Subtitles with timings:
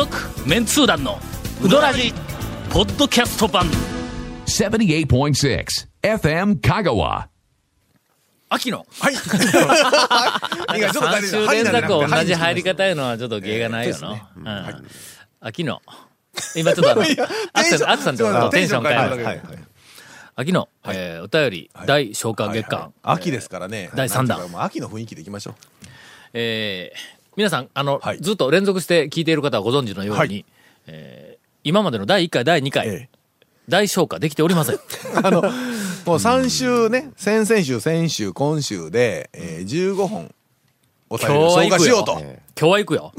[0.00, 0.16] 続
[0.48, 1.18] メンツー団の
[1.62, 2.14] ウドラジ
[2.70, 3.66] ポッドキャスト版
[4.46, 5.66] 78.6
[6.02, 7.26] FM Kagawa.
[8.48, 10.78] 秋のはい。
[10.78, 14.30] いやちょっと3連続同じ入り方いうのはちょっと芸がないよな。
[14.36, 14.86] うん
[15.40, 15.82] 秋の。
[16.56, 19.10] 今ちょっとあの、アクセント、アクセントのテンション変えます。
[19.16, 19.40] はいはい
[20.34, 22.94] 秋の、えーお便り大消化月間。
[23.02, 23.90] 秋ですからね。
[23.94, 25.54] 第三弾なんていうかもう秋の雰囲気でいきましょう。
[26.32, 30.44] えー皆さん、あの、はいずっと連続して聞いている方はご存知のように、はい
[30.86, 33.08] えー今までの第1回、第2回、え
[33.68, 34.78] 大消化できておりません。
[35.22, 35.50] あの、もう
[36.16, 40.34] 3週ね、先々週、先週、今週で、えー、15本、
[41.10, 42.12] お便りを消今日は行くよ化しようと。
[42.12, 42.20] 今
[42.56, 43.12] 日は行くよ。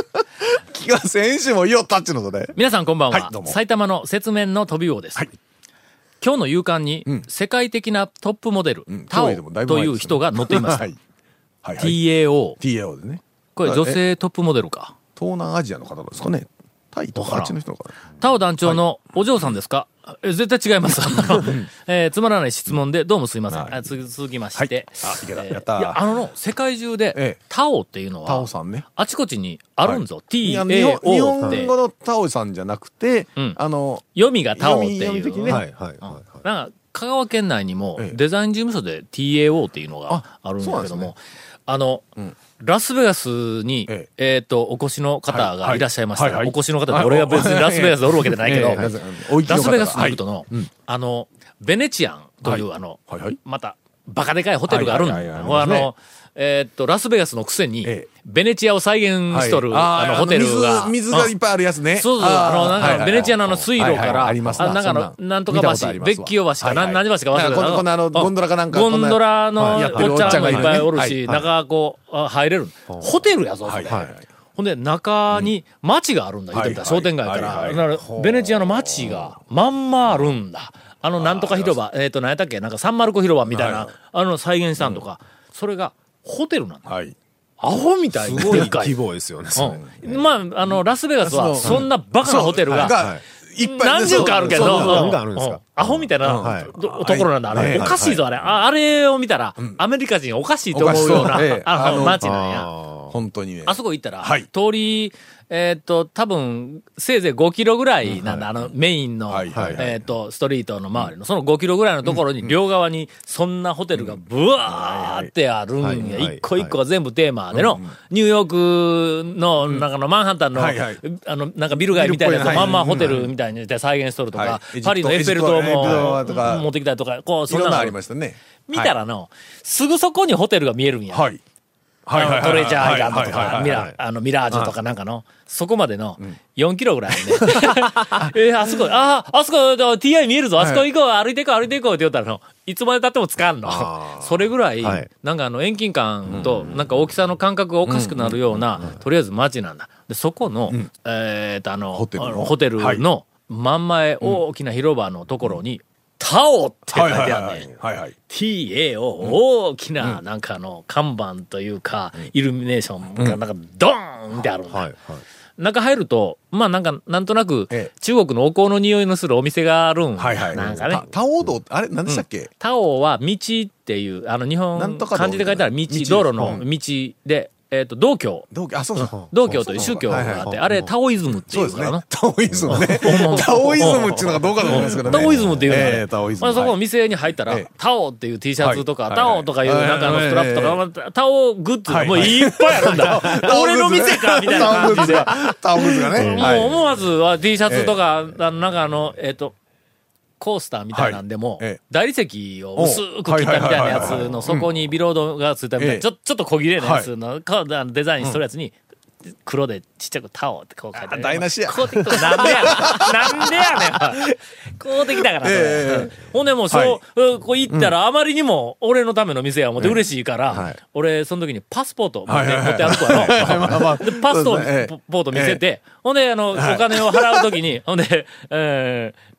[0.74, 2.46] 気が先週も言おったっちゅうのとね。
[2.54, 3.18] 皆さんこんばんは。
[3.18, 5.16] はい埼玉の雪面の飛び王です。
[5.16, 5.30] はい
[6.22, 9.34] 今日の夕刊に、ん世界的なトップモデル、うんタオ
[9.66, 10.84] という人が乗っていました。
[10.84, 10.96] はい。
[11.62, 11.86] はい、はい。
[11.86, 12.56] TAO。
[12.58, 13.20] TAO でね。
[13.54, 14.96] これ女性トップモデルか。
[15.18, 16.46] 東南アジアの方ですかね。
[16.90, 17.94] タイとわかあっちの人かな。
[18.20, 19.88] タオ団長のお嬢さんですか、
[20.22, 21.00] え絶対違います。
[21.88, 23.64] えーつまらない質問でどうもすいません。
[23.64, 24.86] はい続きまして。
[25.02, 28.84] あいけたえーやったーいや、あのの、世界中で、ええタオっていうのはタオ、さんね。
[28.94, 30.22] あちこちにあるんぞ。
[30.32, 31.76] いや日本日 TAO 本って語。
[31.76, 35.00] のタオさんじゃなくて、うんあの、読みがタオっていう。
[35.00, 36.22] 読み的にねはいはいはいはい。
[36.44, 41.16] なんか、香川県内にもええデザイン事務所で TAO っていうのがああるんだけども
[41.66, 43.28] あの、んラスベガス
[43.62, 44.40] に、ええ。
[44.42, 45.78] っ、と、お越しの方がい。
[45.78, 46.26] らっしゃいました。
[46.26, 46.54] ら、はいはいはい。
[46.54, 50.44] お越しの方って俺が別にラスベガスでおるわけじゃないけど、えラスベガスに行くとの、はい。
[50.52, 50.70] うん。
[50.86, 51.28] あの、
[51.60, 53.38] ベネチアンという、あの、はいはい。
[53.44, 55.14] また、バカでかいホテルがあるんだ。
[55.14, 55.48] はいはいはい。
[55.48, 55.96] はいあの、
[56.36, 58.08] えーっと、ラスベガスのくせに、ええ。
[58.26, 60.08] ベネチアを再現しとる、はい。
[60.08, 60.86] あの、ホテルが。
[60.86, 61.96] 水水がいっぱいあるやつね。
[61.96, 65.40] そうそう、あの、なんか、ベネチアのあの水路から、ありますなんかあの、な。
[65.40, 65.68] んとか橋、
[66.00, 67.52] ベッキオ橋か、なん何橋か忘れた。
[67.52, 69.80] こんこんなあのゴンドラかなんかゴンドラのおっ
[70.18, 72.68] ちゃんがいっぱいおるし、中こう、あ入れる。
[72.88, 73.84] ホテルやぞ、それ。
[73.84, 74.08] はいはい。
[74.56, 77.70] ほんで、中に街があるんだ、言ってみた商店街から。
[78.22, 80.72] ベネチアの街がまんまあるんだ。
[81.00, 82.60] あの、なんとか広場、えっ、と、何やったっけ？
[82.60, 85.20] なんかサンマルコ広場みたいな、はいあの、再現したんとか、
[85.52, 85.92] それが、
[86.24, 86.90] ホテルなんだ。
[86.90, 87.16] はい。
[87.58, 89.48] アホみたいすごいにですよね。
[90.02, 90.22] うん。
[90.22, 93.18] まあ、あの、ラスベガスは、そんなバカなホテルが、が、
[93.56, 94.64] いっぱい何十かあるけど、
[95.74, 96.64] アホみたいなはい。
[96.64, 97.52] とところなんだ。
[97.52, 98.36] あれ、はいおかしいぞ、あれ。
[98.36, 102.62] ああれを見たら、アメリカ人おかしいと思うような、 あの、街なんや。
[102.62, 103.62] あ本当にね。
[103.66, 104.42] あそこ行ったら、はい。
[104.52, 105.12] 通り、
[105.50, 109.90] えーっと、多分、せいぜい5キロぐらいなんだ、あの、メインの、はいはいはい。
[109.92, 115.86] えーっと、ストリートの周りの、その5キロぐらいのところに、両側に、そんなホテルがブワーってあるんや。
[115.86, 120.98] はいはい一個一個が全部テーマでの、ニューヨークの、なんかの、マンハッタンの、はいはい。
[121.26, 128.34] あの、なんかビル街みたいなやつまんまホテルみたいにして再現しとるとかはい、パリのエッフェル塔も持ってきたりとか、こう、そんなのりましたね。
[128.68, 129.28] 見たらの、
[129.62, 131.16] すぐそこにホテルが見えるんや。
[131.16, 131.40] はい。
[132.42, 136.18] トレジャーアイランドとか、ミラ、あの、ミラージュとかなんかの、そこまでの
[136.56, 137.16] 4キロぐらいね。
[138.36, 143.70] えーあそこ、ああ、あそこ、TI 見えるぞ、あそこ行こう、歩いていこう、歩いていこうって言ったらの、いつまで経ってもつかんの。
[144.20, 149.88] それぐらいはい、なんかあの、遠近感と、なんか大きさの感覚がおかしくなるような、とりあえず街なんだ。
[150.08, 150.70] で、そこの、
[151.04, 152.28] えーっと、あの、ホテルの。
[152.28, 155.80] あのホテルの真ん前、大きな広場のところに、
[156.26, 157.76] タオって書いてあるね。
[157.78, 158.14] はいはい。
[158.28, 164.90] TA を大きな、なんかあの、看板というか、イルミネーションがなんかドーンってあるんだ。
[165.56, 170.16] 中入ると、まあなんか、なんとなくええ、中国のお香の匂いのするお店があるん。
[170.16, 170.56] はいはい。
[170.56, 171.06] なんかねた。
[171.10, 172.50] タオ道、あれ、何でしたっけ？
[172.58, 173.38] タオは道っ
[173.84, 176.78] ていう、あの日本漢字で書いたら道、道道路の道
[177.24, 178.46] で、えっと、道教。
[178.52, 179.28] 道家、あ、そうそう。
[179.32, 182.02] 道教という宗教があって、あれ、タオイズムっていううからの。。
[182.08, 183.00] タオイズムね。
[183.38, 185.18] タオイズムっていうのがどうかと思いますけどね。
[185.18, 186.46] タオイズムっていうのがねええタオイズム。
[186.46, 193.22] まあ、そこのはい店に入ったら、ええタオっていう T シャツとか、はいタオとかいうはいなんかあのストラップとか、タオグッズがもうはいいっぱいあるんだ。
[193.62, 195.24] 俺の店かみたいな感じで。
[195.60, 196.30] タオグッズがね。
[196.30, 199.54] もうはい思わずは T シャツとか、なんかあの、えっ、と、
[200.38, 201.66] コースターみたいなんでも、はい。
[201.66, 201.80] ええ。
[201.90, 206.00] 大理石を薄く切ったみたいなやつの底にビロードがついたみたいな、ええ。
[206.00, 208.72] ちょちょっと小切れなやつの、かあのデザインしとるやつに、
[209.44, 211.20] 黒でちっちゃくタオってこう書いてある。
[211.20, 211.70] あ台無しや。
[211.70, 212.72] こうできたなんでやねん。
[213.38, 213.62] なんでや
[214.26, 214.36] ねん。
[214.78, 216.30] こうできたから、ええ。
[216.32, 220.76] ほんでもう、そう、こう行ったら、あまりにも俺のための店や思って嬉しいから、はい。
[220.92, 222.44] 俺、その時にパスポート持っ
[222.76, 223.98] て,、歩くわの。
[224.20, 229.33] パスポート 見せて、ほんで、あの、お金を払うときに、ほんで、えー、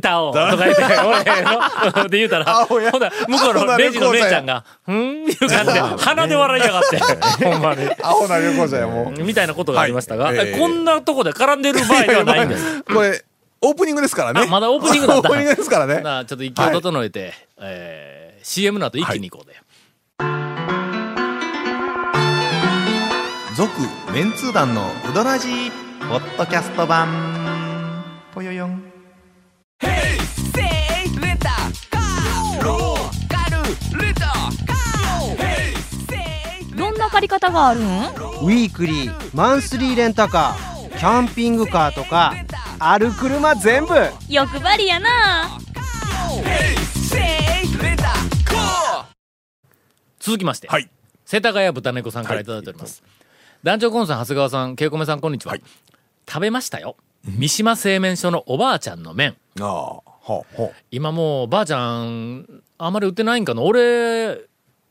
[0.00, 7.88] タオとか言って、 俺の、って言うたら、 ほんで、アホや向こうのレジの姉ちゃんが、ふんいう感じで、 鼻で笑いやがって、ほんまに。
[8.02, 9.22] アホな旅行者やもう。
[9.22, 12.82] みたいなことがありましたが、こんなとこで絡んでる場合ではないんです。
[12.82, 13.24] これ、
[13.62, 14.42] オープニングですからね。
[14.42, 16.00] あまだオープニングだったオープニングですからね。
[16.00, 19.56] なあちょっと勢い整えて、えー、CM の後一気に行こうで。
[23.56, 23.70] 続
[24.12, 27.08] メンツー団のウドラジーポッドキャスト版
[28.34, 28.85] ぽよよん
[37.16, 42.34] 借り方があるんウィークリーマンスリーレンタカーキャンピングカーとか
[42.78, 43.94] ある車全部
[44.28, 45.58] 欲張りやな
[50.18, 50.90] 続きまして、はい
[51.24, 53.02] 世田谷豚猫さんからいただいております。
[53.64, 55.52] 団長コンさん、長谷川さん、ケイコメさん、こんにちは。
[55.52, 55.62] はい
[56.28, 56.96] 食べましたよ。
[57.24, 59.36] 三島製麺所のおばあちゃんの麺。
[59.60, 60.40] ああ
[60.92, 64.45] 今もう、ばあちゃん、あんまり売ってないんかな俺、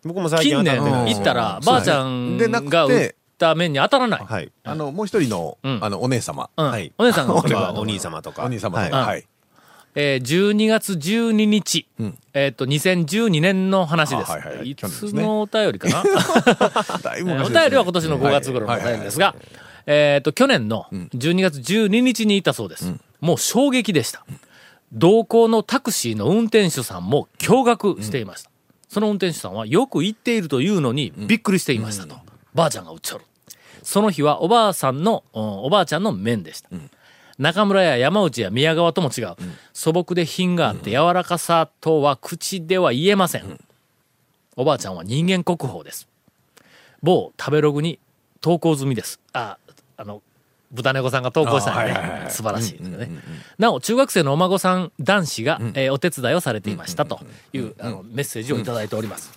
[0.06, 1.13] 僕も最近近年当たってない。
[1.16, 1.66] 行ったら、うん。
[1.66, 4.24] ばあちゃんでなくてが売った麺に当たらない。
[4.24, 4.52] はい。
[4.63, 5.80] あのもう一人のうん。
[5.81, 6.50] あのお姉様。
[6.56, 6.66] うん。
[6.69, 6.94] はい。
[6.98, 7.34] お姉さんが
[7.80, 8.44] お兄様とか。
[8.44, 8.98] お兄様とか。
[8.98, 9.07] はい。
[9.07, 9.25] はい。
[9.98, 12.18] えー、12月12日、うん。
[12.34, 14.30] えっ、と、2012年の話です。
[14.30, 14.72] あはいはいはい。
[14.72, 15.24] いつ去年ですね。
[15.24, 16.04] のお便りかな？
[17.01, 17.60] だいえーおぶ昔ですね。
[17.62, 19.36] 便りは今年の5月頃のお便りですが、
[19.86, 22.94] えっと、去年の12月12日にいたそうです。
[23.22, 24.25] もう衝撃でした。
[24.92, 28.51] 同行のタクシーの運転手さんも驚愕していました。
[28.95, 32.15] その運転手さんはよく行っているというのにびっくりしていましたと。
[32.53, 33.25] ばあちゃんが売っちゃる。
[33.83, 36.69] その日はおばあさんの、うんおばあちゃんの麺でした。
[37.38, 39.36] 中村や山内や宮川とも違う、
[39.74, 43.59] 素朴で品があって柔らかさとは口では言えません。
[44.56, 46.07] おばあちゃんは人間国宝です。
[47.03, 48.00] 某食べログに
[48.39, 49.19] 投稿済みです。
[49.33, 49.57] あ、
[49.98, 50.21] あの、
[50.71, 52.31] 豚猫さんが投稿したんで、あはいはいはい。
[52.31, 53.09] 素晴らしいですよね。
[53.57, 57.19] なお、中学生のお孫さん男子が、えーお手伝いをされていましたと
[57.53, 59.31] いう、あのメッセージをいただいております。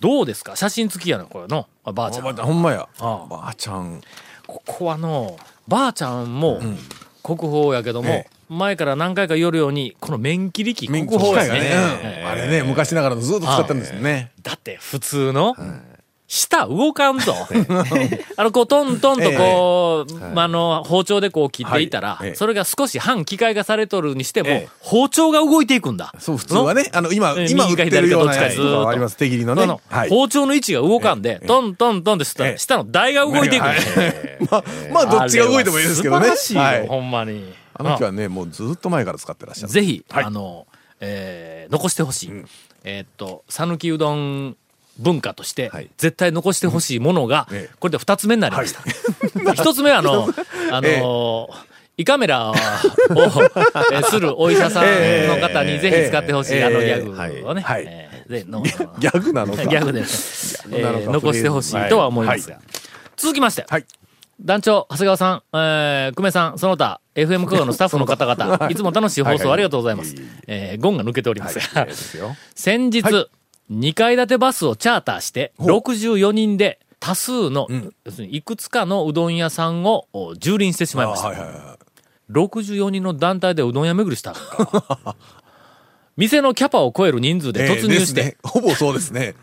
[0.00, 0.56] どうですか？
[0.56, 1.66] 写真付きやな、これの。
[1.84, 2.20] あばあちゃん。
[2.20, 2.88] おばあちゃんほんまや。
[3.00, 3.26] ああ。
[3.26, 4.00] ばあちゃん。
[4.46, 6.60] ここはの、ばあちゃんも
[7.22, 12.10] 国宝やけども、え前から何回か言るように、この麺切り機国免宝許機械がですね。
[12.10, 12.28] ねうん。
[12.28, 14.32] あれね昔ながらのずっと使ってるんですよね。
[14.42, 15.56] だって普通の、
[16.34, 17.32] 舌動かんぞ。
[18.36, 24.68] あの、こう、トントンとこう、まああの、包丁でこう切っていたら、それが少し半機械化されとるにしても、ええ。
[24.80, 26.12] 包丁が動いていくんだ。
[26.18, 29.54] そう普通はねあの今え今右か左かどっちかずーっとあります手切りの
[30.08, 32.52] 包丁の位置が動かんで、トントントンってしたええ。
[32.54, 33.64] ら、下の台が動いていく
[34.50, 36.26] まあまあどっちが動いてもいいですけどね。
[36.26, 36.86] 素晴らしいよ、はい。
[36.88, 37.52] ほんまに。
[37.76, 39.72] あの時はねもうずっと前から使ってらっしゃる。
[39.72, 40.24] ぜひ、はい。
[40.24, 40.66] あの、
[41.00, 42.32] えー残してほしい。
[42.84, 44.56] えーっと、讃岐うどん
[44.98, 45.90] 文化として、はい。
[45.96, 47.76] 絶対残してほしいものが、ええ。
[47.78, 48.82] これで二つ目になりました。
[49.54, 50.28] 一つ目は、 あの、
[50.70, 51.48] あの、
[51.96, 52.54] 胃カメラを、
[53.92, 54.84] えーするお医者さん
[55.28, 56.64] の方にぜひ使ってほしい、ええ。
[56.64, 57.84] あのギャグをね、はい。
[57.86, 59.66] えーでのギャグなのか。
[59.66, 60.06] ギャグで、ね
[60.66, 61.00] グなのか。
[61.00, 62.48] えー残してほしいとは思います。
[62.48, 62.58] が。
[63.16, 63.84] 続きまして、はい。
[64.40, 68.74] 団長、長谷川さん、えー、久米さん、その他、FM 香川のスタッフの方々、い。
[68.74, 70.14] つも楽しい放送ありがとうございます。
[70.48, 71.58] えー、ゴンが抜けております。
[71.74, 71.86] が、
[72.54, 73.26] 先日、は
[73.70, 77.66] 2階建てバスをチャーターして、64人で多数の、
[78.04, 81.28] 要するにいくつかのうどん屋さんをお蹂躙してしまいました。
[81.28, 82.32] はいはいはい。
[82.32, 84.32] 64人の団体でうどん屋巡りした。
[84.32, 85.16] のか。
[86.16, 88.36] 店のキャパを超える人数で突入して、えーね。
[88.42, 89.34] ほぼそうですね。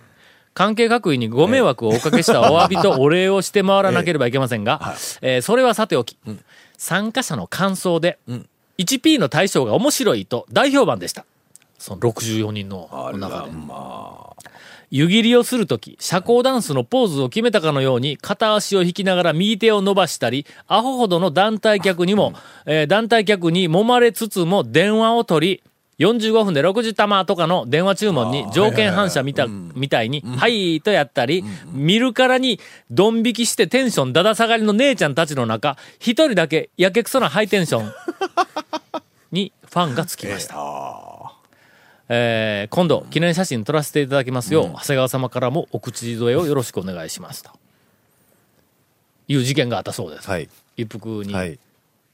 [0.53, 6.17] 関係各位にご迷惑をおかけしたお詫びとお礼をして回らなければいけませんが、えーそれはさておき、
[6.77, 8.19] 参加者の感想で、
[8.77, 11.25] 1P の大将が面白いと大評判でした。
[11.81, 13.51] その64人の中で。
[14.91, 22.33] 湯切りをするとき、社交ダンスのポーズを決めたかのように、片足を引きながら右手を伸ばしたり、アホほどの団体客にも、
[22.65, 25.63] えー団体客に揉まれつつも電話を取
[25.97, 32.59] り、45分で60玉とかの電話注文に条件反射みたみたいに、はいとやったり、見るからに
[32.91, 37.93] ドン引きしてテンションだだ下がりの姉ちゃんたちの中、一人だけやけくそなハイテンション
[39.31, 40.55] にファンがつきました。
[42.13, 47.51] えー今度、記念写真撮らせていただきますよう、長谷川様からもお口添えをよろしくお願いしますと。
[49.29, 50.29] いう事件があったそうです。
[50.29, 50.49] はい。
[50.75, 51.57] 一服に、はい。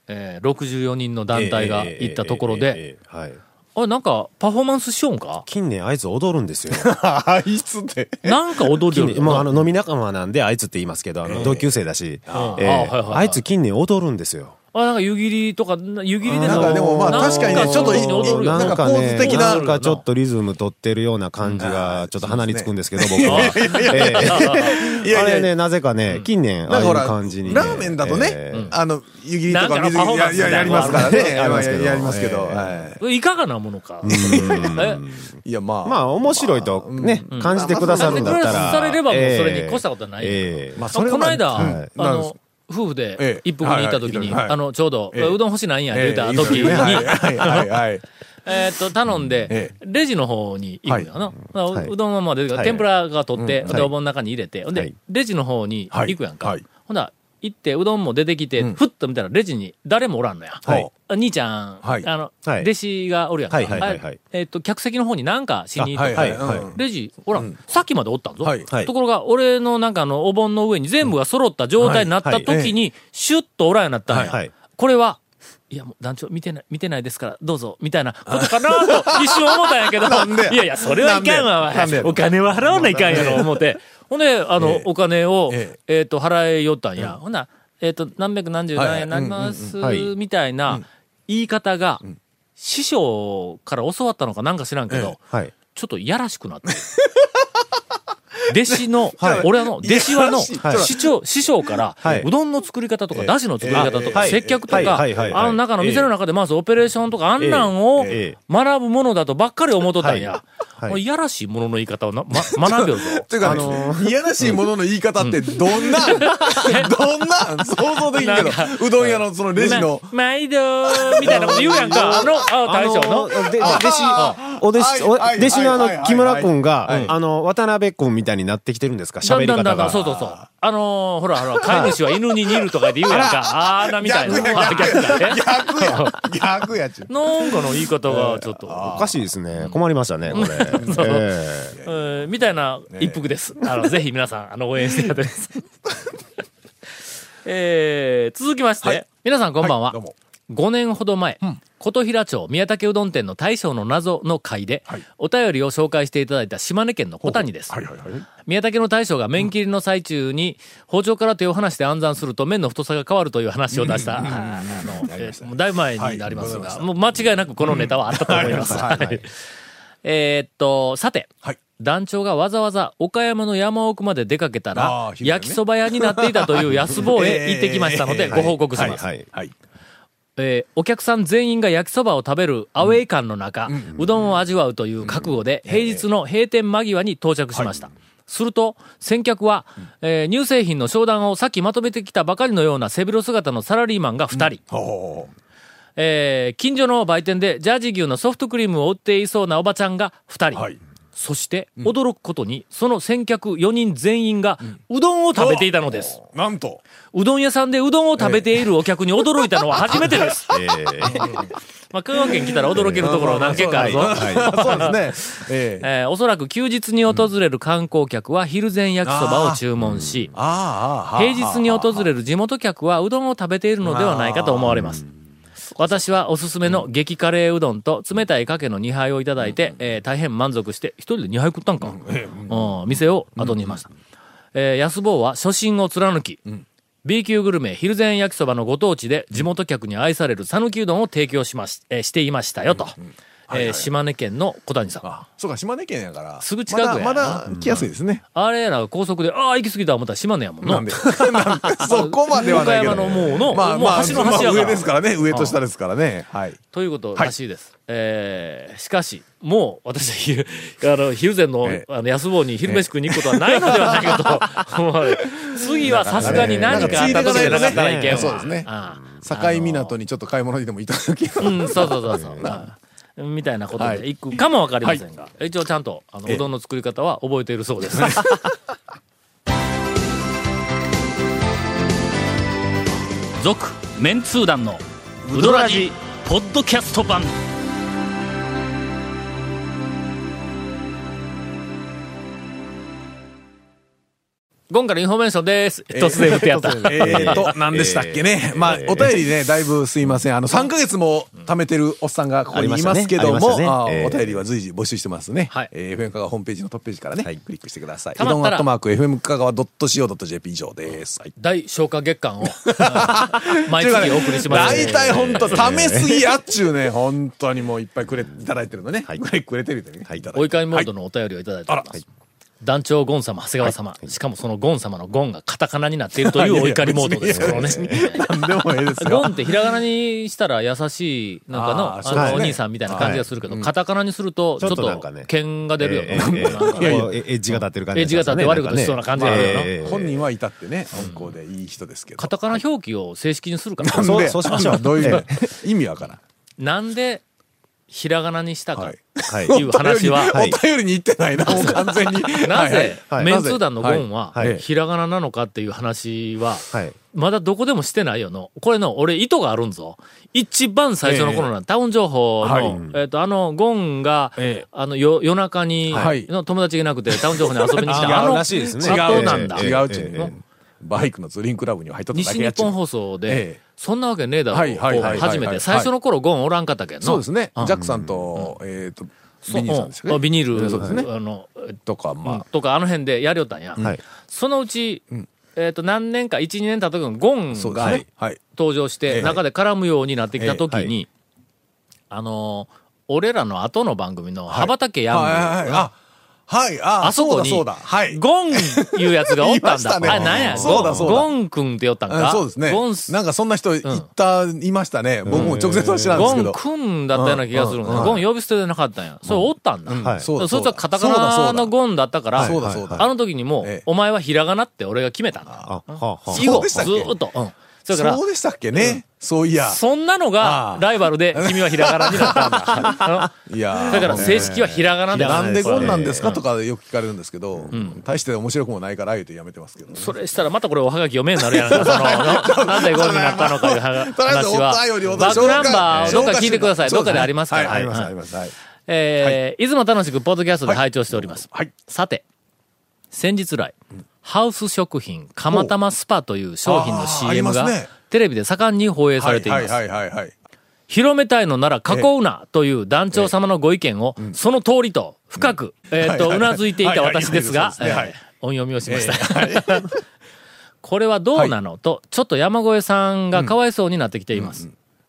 [0.06, 3.32] えー64人の団体が行ったところで、はい。
[3.74, 6.74] あれなんかパフォーマンスしようんか近年あいつ踊るんですよ。
[7.02, 14.57] あいつってなんか踊るよな近年もうあの飲み仲間なんであいつって言いますけど、あの同級生だし、ええあはいはいはいあいつ近年踊るんですよ。
[14.82, 19.48] あ、なんか湯切りとか、な湯切りでなんかでもまあ確かにねちょっとなんかポーズ的な。
[19.48, 23.40] なんかちょっとリズム取ってるような感じがちょっと鼻につくんですけど、僕は。
[23.56, 25.08] ええ。
[25.08, 25.20] いやいや。
[25.20, 27.54] あれね、なぜかね、近年ああいうなんかほら感じにね。
[27.54, 28.66] ラーメンだとねええ。
[28.70, 31.18] あの湯切りとか水切りやややりますからね。
[31.34, 31.50] やり
[32.02, 32.50] ますけど
[33.08, 33.16] い。
[33.16, 34.02] いかがなものか。
[34.04, 34.08] え？
[35.48, 35.88] いやまあ。
[35.88, 38.50] まあ、面白いとね、感じてくださるんだったら。
[38.50, 40.80] プラスされればもうそれに越したことはないよええ。
[40.80, 42.36] まあそれはこの間、はいあの、
[42.70, 45.28] 夫婦えでえ一服に行った時に、あの、ちょうど、ええ。
[45.28, 46.34] うどん欲しないんや、言うたええ。
[46.34, 46.68] 時に、
[48.50, 51.32] えーっと、頼んでえ、レジの方に行くんやな。
[51.88, 52.64] うどんはまで、はい。
[52.64, 53.76] 天ぷらが取って、うん。
[53.76, 56.56] で、お盆の中に入れて、ではい、レジの方に行くやんか。
[56.86, 60.60] ほんなら行って、うどんも出てきて、ふっと見たらレジに誰もおらんのや。
[61.08, 62.06] 兄ちゃん、はい。
[62.06, 62.62] あの、はい。
[62.62, 63.56] 弟子がおるやんか。
[63.56, 64.00] はいはいはいはい。
[64.00, 68.44] あれえっ、と、客席の方になんかしに行っはて、レジ、ほら、さっきまでおったんぞ。
[68.86, 72.44] ところが、俺のなんかあの、お盆の上に全部が揃った状態になったはい。
[72.44, 74.30] 時に、シュッとおらんようになったんや。
[74.30, 74.50] はい。
[74.76, 75.18] これは、
[75.70, 80.06] いや、もう団長見てない、見てないですから、どうぞ、みたいなことかなと一瞬思ったんやけど、
[80.54, 81.72] いやいや、それはいかんわ、
[82.04, 83.78] お金は払わないかんやろ、思って。
[84.08, 84.82] ほんで、あの、 ええ。
[84.86, 86.00] お金を、ええ。
[86.02, 87.18] っ、と、払えよったんや。
[87.20, 87.32] ほん。
[87.32, 87.48] なら
[87.80, 89.76] えっ、と、何百何十何円になります、
[90.16, 90.80] みたいな
[91.28, 92.00] 言い方が、
[92.54, 95.52] 師匠から教わったのかなんか知らんけど、はい。
[95.74, 96.68] ちょっとやらしくなって。
[98.52, 99.40] 弟子の、 はい。
[99.44, 102.22] 俺はの、弟子はの、師匠、師匠から、はい。
[102.24, 104.30] うどんの作り方とか、だしの作り方とか、ええ。
[104.30, 105.00] 接客とか、
[105.34, 108.38] あの中の店の中で回すオペレーションとか、あんなんをええ。
[108.50, 110.42] 学ぶものだとばっかり思っとったんや。
[110.80, 111.02] はい。
[111.02, 111.06] い。
[111.06, 112.24] やらしいものの言い方をな、
[112.56, 113.04] ま、学べよぞ。
[113.28, 118.50] というか、あのいやらしいものの言い方ってどんな、 どんな、想像できんけど
[118.80, 120.00] うどん屋のそのレジの。
[120.12, 120.58] ま毎度
[121.20, 122.20] みたいなこと言うやんか。
[122.20, 123.22] あの、あ大将の？
[123.22, 123.32] 弟
[123.90, 124.02] 子、
[124.60, 125.04] お弟子、
[125.38, 129.20] 弟子のあの、木村君がはい、あの、渡辺君みたいになってきてるんですか？
[129.20, 129.90] だ喋り方んだんだんだん、が。
[129.92, 130.38] そうそうそう。
[130.60, 133.42] あのー、ほらほら、 飼い主は犬に似るとかで言うやんか。
[133.44, 134.36] あーなみたいな。
[134.40, 136.22] 逆やあ逆や。
[136.32, 136.98] 逆やち。
[137.08, 139.68] なんかの言い方がちょっと、おかしいですね。
[139.70, 140.46] 困りましたね、これ。
[140.94, 141.46] そうえ
[141.86, 143.54] えーみたいな一服です。
[143.66, 145.62] あの、ぜひ皆さん、あの、応援してやってください。
[147.46, 149.92] えー続きまして、はい皆さんこんばんは。
[149.92, 150.14] どうも。
[150.50, 151.38] 5年ほど前、
[151.78, 155.02] 琴平町宮武うどん店の大将の謎の会で、はい。
[155.18, 157.70] お便りを紹介していただいた島根県の小谷です。
[157.70, 158.26] はいはいはい。
[158.46, 166.80] 宮武の大将が麺切りの最中に包丁から手を離して暗算すると麺の太さが変わるという話を出した、あの、えだいぶ前になりますが、はい。
[166.80, 168.72] もう間違いなくこのネタはあったと思います。
[168.72, 168.98] はい。
[168.98, 169.20] はい。
[170.04, 171.58] えーっと、さて、はい。
[171.80, 179.06] 団長がわざわざ岡山の山奥まで出かけたあら焼きそば屋になっていたという安坊へ行ってきましたので、 えーご報告します。
[180.38, 183.68] えーお客さん全員が焼きそばを食べるアウェイ感の中、
[183.98, 187.90] うどんを味わうという覚悟で、平日の閉店間際に到着しました。
[188.26, 189.64] すると、先客は、
[190.02, 194.62] えー乳製品の商談をさっきまとめてきたばかりのような背広姿のサラリーマンが2人。
[194.68, 195.28] ほ
[195.96, 200.58] えー近所の売店でジャージ牛のソフトクリームを売っていそうなおばちゃんが2人。
[200.58, 200.62] う。
[200.62, 200.78] はい。
[201.18, 204.56] そして、驚くことに、その先客4人全員が、
[204.88, 206.22] うどんを食べていたのです。
[206.32, 206.80] なんと。
[207.12, 210.46] うどん屋さんでうどんを食べているお客に驚いたのは初めてです。
[210.60, 211.48] えー
[211.92, 214.14] まあ、香川県来たら驚けるところ何軒かあるぞ。
[214.14, 215.48] そうですね。
[215.50, 216.02] ええ。
[216.02, 221.18] えーおそらく休日に訪れる観光客は昼前焼きそばを注文し、ああ、ああ。
[221.18, 225.04] 平日に訪れる地元客はうどんを食べているのではないかと思われます。
[225.78, 231.94] 私はおすすめの激カレーうどんと冷たいかけの2杯をいただいて、えー大変満足して、一人で2杯食ったんか。
[232.82, 233.90] うん、店を後にしました。
[234.54, 236.40] えー安坊は初心を貫き、
[237.04, 242.88] B 級グルメ昼前焼きそばのご当地で地元客に愛される讃岐うどんを提供しまし、えーしていましたよと。
[243.54, 245.06] えー島根県の小谷さん。
[245.06, 246.40] あ、そうか、島根県やから。
[246.42, 248.22] すぐ近くやなまだ、まだ来やすいですね。
[248.34, 250.74] あれやな、高速で、ああ、行き過ぎた思ったら島根やもんな。
[250.74, 250.92] なんで。
[251.32, 252.92] なんで そこまではないけど。
[252.92, 255.14] 岡山のもうのもう端の端やからまあ上ですからね。
[255.16, 256.26] 上と下ですからね。
[256.30, 256.54] はい。
[256.70, 257.78] ということらしいです。
[257.86, 260.46] えーしかし、もう私は昼、
[260.92, 265.18] あの、昼前の、ええあの、安坊に昼飯食いに行くことはないのではないかと 思われ
[265.56, 268.18] 次はさすがに何かあったなかったらいけんわ。
[268.18, 271.26] そうですねあ境港にちょっと買い物にでもいただき。
[271.28, 272.32] あうん、そうそうそうそう。
[272.36, 272.72] うん
[273.22, 277.98] みたいなことで行くかもわかりませんが、一応ちゃんと、あの、ええうどんの作り方は覚えているそうです。
[283.42, 283.66] 続、
[284.00, 284.78] メンツー団の、
[285.32, 285.90] ウドラジ、
[286.26, 287.22] ポッドキャスト版。
[294.78, 295.84] 今回のインフォメーションです。
[295.88, 296.68] 突然振ってやった。
[296.70, 298.52] えーと、何でしたっけね。
[298.54, 300.36] まあ、お便りね、だいぶすいません。
[300.36, 303.56] あの、3ヶ月も貯めてるおっさんがここにいますけども、
[304.06, 305.48] お便りは随時募集してますね。
[305.50, 308.14] はいえー FM 香川ホームページのトップページからね、クリックしてください。
[308.14, 311.18] うどんアットマーク FM 香川 .co.jp 以上です。
[311.20, 311.32] はい。
[311.40, 312.44] 大消化月間を、
[313.70, 314.76] 毎月お送りします。
[314.76, 319.04] 大体本当ためすぎやっちゅうね、本当にもういっぱいくれ、いただいてるのね。
[319.08, 320.02] はい くれてるんでね。
[320.02, 322.17] いただいて追いかいモードのお便りをいただいております。
[322.62, 327.68] 団長ゴン様、長谷川様、しかもそのゴン様のゴンがカタカナになっているという お怒りモードです、このね。
[328.28, 329.10] なんでもええですよ。
[329.10, 332.32] ゴンってひらがなにしたら優しい、なんかの、あの、あーそうですね。
[332.34, 336.08] お兄さんみたいな感じがするけど、カタカナにすると、ちょっと剣が出るよね。
[336.14, 339.60] エッジが立ってる感じエッジが立って悪いことしそうな感じがあるよな。
[339.64, 340.86] えー本人はいたってね、
[341.16, 342.18] 温厚でいい人ですけど。
[342.18, 344.02] カタカナ表記を正式にするから。
[344.02, 344.28] そうで？
[344.28, 344.78] そうしましょう。
[344.80, 345.24] どういう。
[345.64, 346.18] 意味わからん。
[346.58, 347.22] なんで、
[347.88, 348.82] ひらがなにしたか。
[348.82, 348.98] はい。
[349.16, 349.46] はい。
[349.46, 352.22] いう話は、お便りに行ってないな、もう完全に。
[352.46, 356.92] なぜ、はいメンツー団のゴンはひらがななのかっていう話は、はい。
[357.14, 358.50] まだどこでもしてないよの。
[358.60, 359.96] これの、俺意図があるんぞ。
[360.34, 362.76] 一番最初の頃な、タウン情報の、はい。
[362.94, 364.66] えっ、と、あの、ゴンが、ええ。
[364.70, 366.26] あの、よ夜中に、はい。
[366.28, 368.90] の友達がいなくて、タウン情報に遊びに来た、 あの、らしいですね。
[368.90, 369.56] 後なんだ。
[369.62, 370.32] ええ違ううちにえね。
[370.82, 372.66] バイクのツーリングクラブには入っとっただ西けやっちゅう。
[372.66, 375.46] 日本放送で、ええそんなわけねえだろう、はいはいはい初めて。
[375.46, 377.06] はい最初の頃ゴンおらんかったけんの。
[377.06, 377.52] そうですね。
[377.54, 379.04] うんジャックさんと、えっと、
[379.54, 380.14] ビニールさんですよね。
[380.16, 381.14] うんビニール。
[381.14, 381.48] あの、
[381.84, 383.76] とか、うんまとかあの辺でやりよったんや。
[383.76, 384.00] はい。
[384.26, 387.98] そのうち、んえっ、と、何年か、1、2年経った時にゴンが。
[388.56, 391.06] 登場して、ええ中で絡むようになってきた時ええに、
[392.08, 396.07] あのー俺らの後の番組の羽ばたけヤング、はいはいはい。
[396.50, 396.80] あ、はい。
[396.80, 397.50] あ、あそこに。
[397.52, 398.16] はい。
[398.16, 398.54] ゴンい
[399.06, 400.00] うやつがおったんだ。
[400.00, 400.56] ねあれ何や？
[400.56, 402.28] そうだそうだゴン君って言ったんか？
[402.28, 403.12] あそうですねゴンス。
[403.12, 403.82] なんかそんな人い
[404.16, 405.22] た、いましたね。
[405.24, 406.52] 僕も直接は知らんですゴンけど。
[406.52, 409.18] 君だったような気がするゴン呼び捨てでなかったんや。
[409.22, 410.10] それおったんだ。
[410.10, 412.96] はいそうだそいつはカタカナのゴンだったから、そうだそうだ。
[413.02, 415.82] あの時にもう、ええお前はひらがなって俺が決めたんだ。
[416.40, 417.30] 以後、ずーっと。
[417.92, 417.96] うん。
[417.98, 419.04] それから、そうでしたっけね。
[419.18, 419.68] そういや。
[419.70, 423.32] そんなのあがあライバルで、 君はひらがなになったんだ。
[423.52, 425.24] いやーだから正式はひらがなで。
[425.24, 427.68] なんでゴンなんですかうんとかよく聞かれるんですけど、
[428.04, 429.96] 大して面白くもないから、あえてやめてますけどね。
[429.98, 431.84] それしたらまたこれおはがき読めになるやんか。
[431.84, 431.98] その、
[432.66, 434.06] ななぜゴンになったのかいう話
[434.56, 434.72] は。
[435.16, 436.90] バックナンバーをどっか聞いてください。
[436.90, 437.68] どっかでありますから。
[437.68, 438.36] はい、あります、はいあります。
[438.36, 438.50] はい。
[438.86, 441.48] えーいつも楽しくポッドキャストで拝聴しております。
[441.50, 441.72] はい。
[441.86, 442.24] さて、
[443.10, 443.74] 先日来、
[444.28, 447.66] ハウス食品、釜玉スパという商品の CM が
[448.10, 449.68] テレビで盛んに放映されています。
[450.86, 457.72] 広めたいのなら囲うなという団長様のご意見を、その通りと深く、えっと、うなずいていた私ですが、
[458.42, 459.82] 音読みをしました。
[460.82, 464.68] これはどうなのと、ちょっと山越さんがかわいそうになってきています。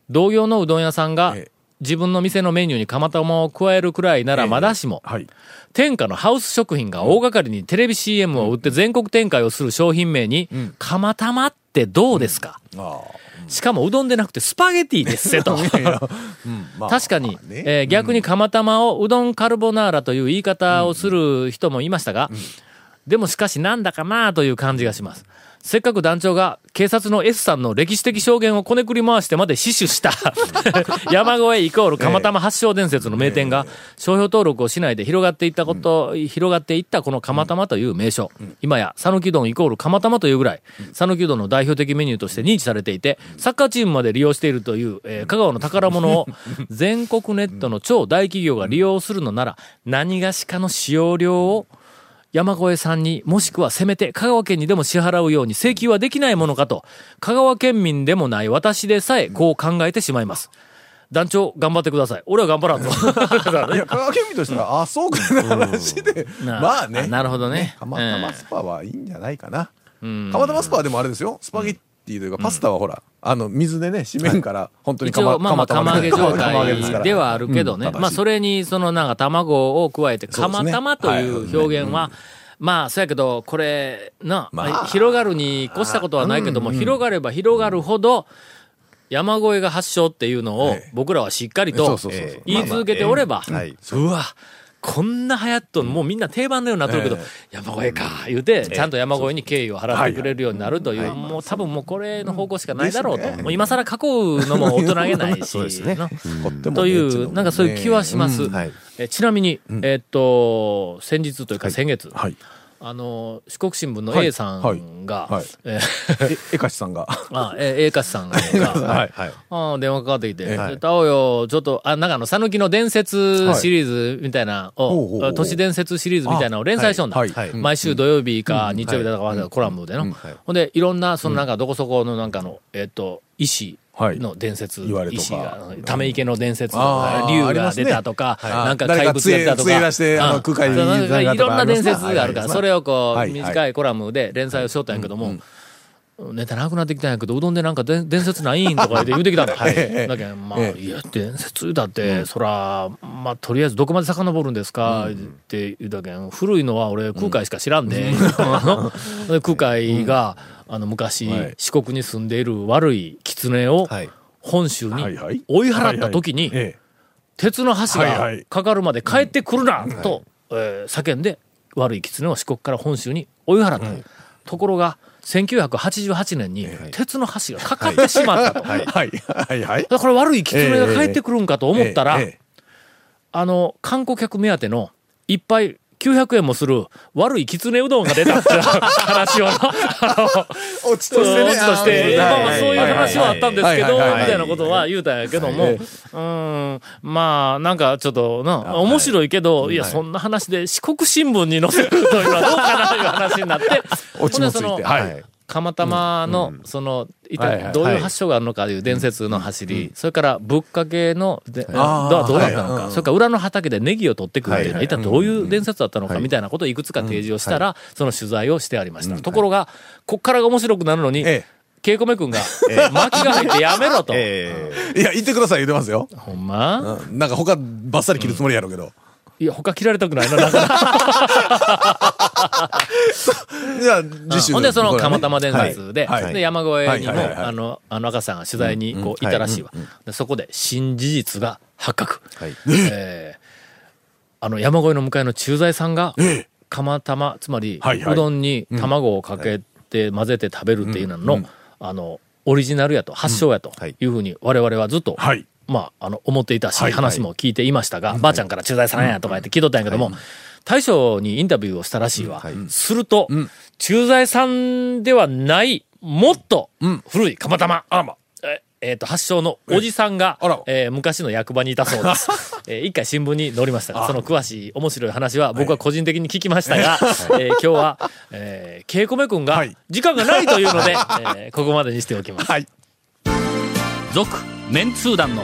[0.09, 5.27] 同業のうどん屋さんがええ、自分の店のメニューに釜玉を加えるくらいならまだしも、はい。
[5.73, 13.01] 天下のハウス食品が大掛かりにテレビ CM を売って全国展開をする商品名に、釜玉ってどうですか、あ
[13.47, 15.57] しかもうどんでなくてスパゲティですせと。
[16.89, 22.29] 確かに、えー逆に釜玉をうどんカルボナーラという言い方をする人もいましたが、
[23.07, 25.25] でもしかしなんだかなという感じがします。
[25.61, 30.11] せっかく団長が警察の S さんの歴史的証言をこねくり回してまで死守した。
[31.11, 33.65] 山越えイコール釜玉発祥伝説の名店が
[33.97, 38.31] 商標登録をしないで広がっていったこと、広がっていったこの釜玉という名称。
[38.61, 40.61] 今や讃岐うどんイコール釜玉というぐらい、
[40.93, 46.27] 讃岐うどんの代表的メニューとして認知されていて、サッカーチームまで利用しているという、えー香川の宝物を
[46.71, 51.67] 全国ネットの超大企業が利用するのなら、何がしかの使用料を
[52.31, 56.85] 山越さんにもしくはせめて香川県にでも支払うように請求はできないものかと、
[57.19, 60.51] 香川県民でもない私でさえこう考えてしまいます。
[61.11, 62.23] 団長、頑張ってください。
[62.27, 62.89] 俺は頑張らんぞ。
[63.73, 66.27] いや、香川県民としては、あ、そうかな話で。
[66.45, 67.07] なまあね。
[67.07, 69.71] なるほどね釜玉スパはいいんじゃないかな。
[70.07, 71.39] ん釜玉スパはでもあれですよ。
[71.41, 77.91] スパゲッティというか、パスタはほら、あの、水でね、締めんから、本当に一応、まあまあ、釜揚げ状態ではあるけどね。
[77.93, 78.01] うん。
[78.01, 82.11] まあ、それに、そのなんか卵を加えて、釜玉という表現は、
[82.59, 84.85] まあ、そうやけど、これ、な、まあ。
[84.87, 88.25] 広がるに越したことはないけども、広がれば広がるほど、
[89.09, 92.09] 山越えが発祥っていうのをええ僕らはしっかりそと
[92.45, 93.75] 言い続けておれば、はい。
[93.93, 94.23] うわ、
[94.81, 97.19] こんな流行っとん、もうみんな定番のようになってるけど、え
[97.51, 103.29] 山越えか、言うて、ちゃんと山越えに敬意を払ってくれるようになるという、もう多分もうこれの方向しかないだろうと。
[103.29, 105.95] ねもう今更囲うのも大人げないし、そうですね。
[105.95, 106.09] な。
[106.73, 108.43] という、なんかそういう気はします。
[108.43, 108.51] うん。
[108.53, 108.71] はい。
[108.97, 112.35] えちなみに、えっと、先日というか先月、はい。
[112.81, 114.27] あの、四国新聞のはい。
[114.27, 115.31] A さんが、はい。
[115.31, 115.45] はい。
[115.65, 115.79] え
[116.21, 117.07] え、えかしさんが。
[117.33, 119.11] あ、え、A かしさんが、 はい。
[119.13, 119.31] はい。
[119.49, 127.17] あ電話かかってきて、はいでタオよ、ちょっと、あ、なんかあの、讃岐の伝説シリーズみたいなを、ほうほうほう都市伝説シリーズみたいなのを連載しとんだ。
[127.17, 127.29] はい。
[127.29, 127.53] はい。
[127.53, 130.05] 毎週土曜日か日曜日だか忘れたコラムでの。
[130.45, 135.21] ほんで、いろんな、そのなんかどこそこのなんかの、えっと、石の伝説、言われとか。
[135.21, 136.81] 石が、ため池の伝説竜
[137.53, 139.71] が出たとか、はいなんか怪物が出たとか。
[139.71, 143.31] いろんな伝説があるから、それをこう、はい。
[143.31, 145.35] 短いコラムで連載をしとったんやけども、
[146.33, 149.55] ネタなくなってきたんやけど、うどんでなんかで伝説ないんとか言って言うてきたんだ。
[149.67, 150.07] ええ。
[150.07, 155.13] だけど、まあ、えいや、伝説だって、そら、まあ、とりあえずどこまで遡るんですか、っ
[155.47, 158.91] て言うたけん、古いのは俺、空海しか知らんで、あの
[159.31, 160.35] で空海が、
[160.71, 161.53] あの、昔、はい。
[161.57, 164.09] 四国に住んでいる悪い狐をはい。
[164.41, 165.03] 本州に
[165.47, 166.49] 追い払った時に、
[167.35, 171.39] 鉄の橋がかかるまで帰ってくるな、と、えー叫んで、
[171.75, 173.91] 悪い狐を四国から本州に追い払った。
[174.45, 178.63] ところが、1988年に鉄の橋がかかってしまったと。
[178.65, 178.85] えはい。
[178.85, 179.11] はい。
[179.27, 179.63] はい。
[179.63, 179.87] はい。
[179.89, 182.39] だから悪い狐が帰ってくるんかと思ったら、ええ。
[183.31, 184.89] あの、観光客目当ての、
[185.27, 189.47] いっぱい、900円もする悪いきつねうどんが出たっていう話を、
[190.89, 191.49] 落ちとしてね。
[191.49, 203.65] 落ちとして、あーまあまあそういう話はあったんですけど、みたいなことは言うたんやけども、うーん、まあ、なんかちょっとな、面白いけど、いや、そんな話で四国新聞に載せるというのはどうかなという話になって、
[204.19, 205.38] 落ちもついて。
[205.49, 219.17] 釜玉の、その、一体どういう発祥があるのかという伝説の走り、それからぶっかけの、でどうだったのか、それから裏の畑でネギを取ってくるっていうのは、はい一体どういう伝説だったのかみたいなことをいくつか提示をしたら、その取材をしてありました。
[219.17, 219.67] ところが、
[220.05, 221.43] こっからが面白くなるのに、え
[221.81, 222.39] ケイコメ君が、
[222.91, 224.13] 巻きが入ってやめろと。
[224.15, 224.99] ええ。
[224.99, 226.09] いや、言ってください言ってますよ。
[226.15, 227.17] ほんま、うん。
[227.17, 228.91] なんか他バッサリ切るつもりやろうけど。
[229.39, 230.59] いや、他切られたくないな、な んか。
[233.81, 234.53] じゃあ、次週。
[234.53, 239.71] ほんで、その釜玉伝説で、で、山越えにも、あの、あの赤さんが取材にこう、行ったらしいわ。
[240.05, 242.21] でそこで新事実が発覚。
[242.35, 242.55] はい。
[242.91, 243.39] えー
[244.41, 246.47] あの、山越えの向かいの駐在さんが、ええ。
[246.69, 251.41] 釜玉、つまり、うどんに卵をかけて混ぜて食べるっていうのの、
[251.81, 253.95] あの、オリジナルやと、発祥やとはい。
[253.99, 259.07] いうふうに我々はずっと、はいまあ、あの、思っていたし、はい話も聞いていましたが、ばあちゃんから駐在さん。
[259.07, 260.11] やとか言って聞いとったんやけども、
[260.65, 262.43] 大将にインタビューをしたらしいわ。
[262.67, 263.27] すると、
[263.77, 266.69] 駐在さんではない、もっと
[267.09, 267.83] 古い釜玉。
[267.89, 268.15] あらま。
[268.41, 272.29] ええーと、発祥のおじさんが、えー昔の役場にいたそうです。
[272.67, 279.75] えー一回新聞に載りましたが、その詳しい面白い話は僕は個人的に聞きましたが、えー今日は、えー、ケイコメ君がはい。
[279.89, 282.51] 時間がないというので、えーここまでにしておきます。
[282.51, 282.67] はい。
[284.13, 284.29] 続
[284.71, 285.43] メンツー団の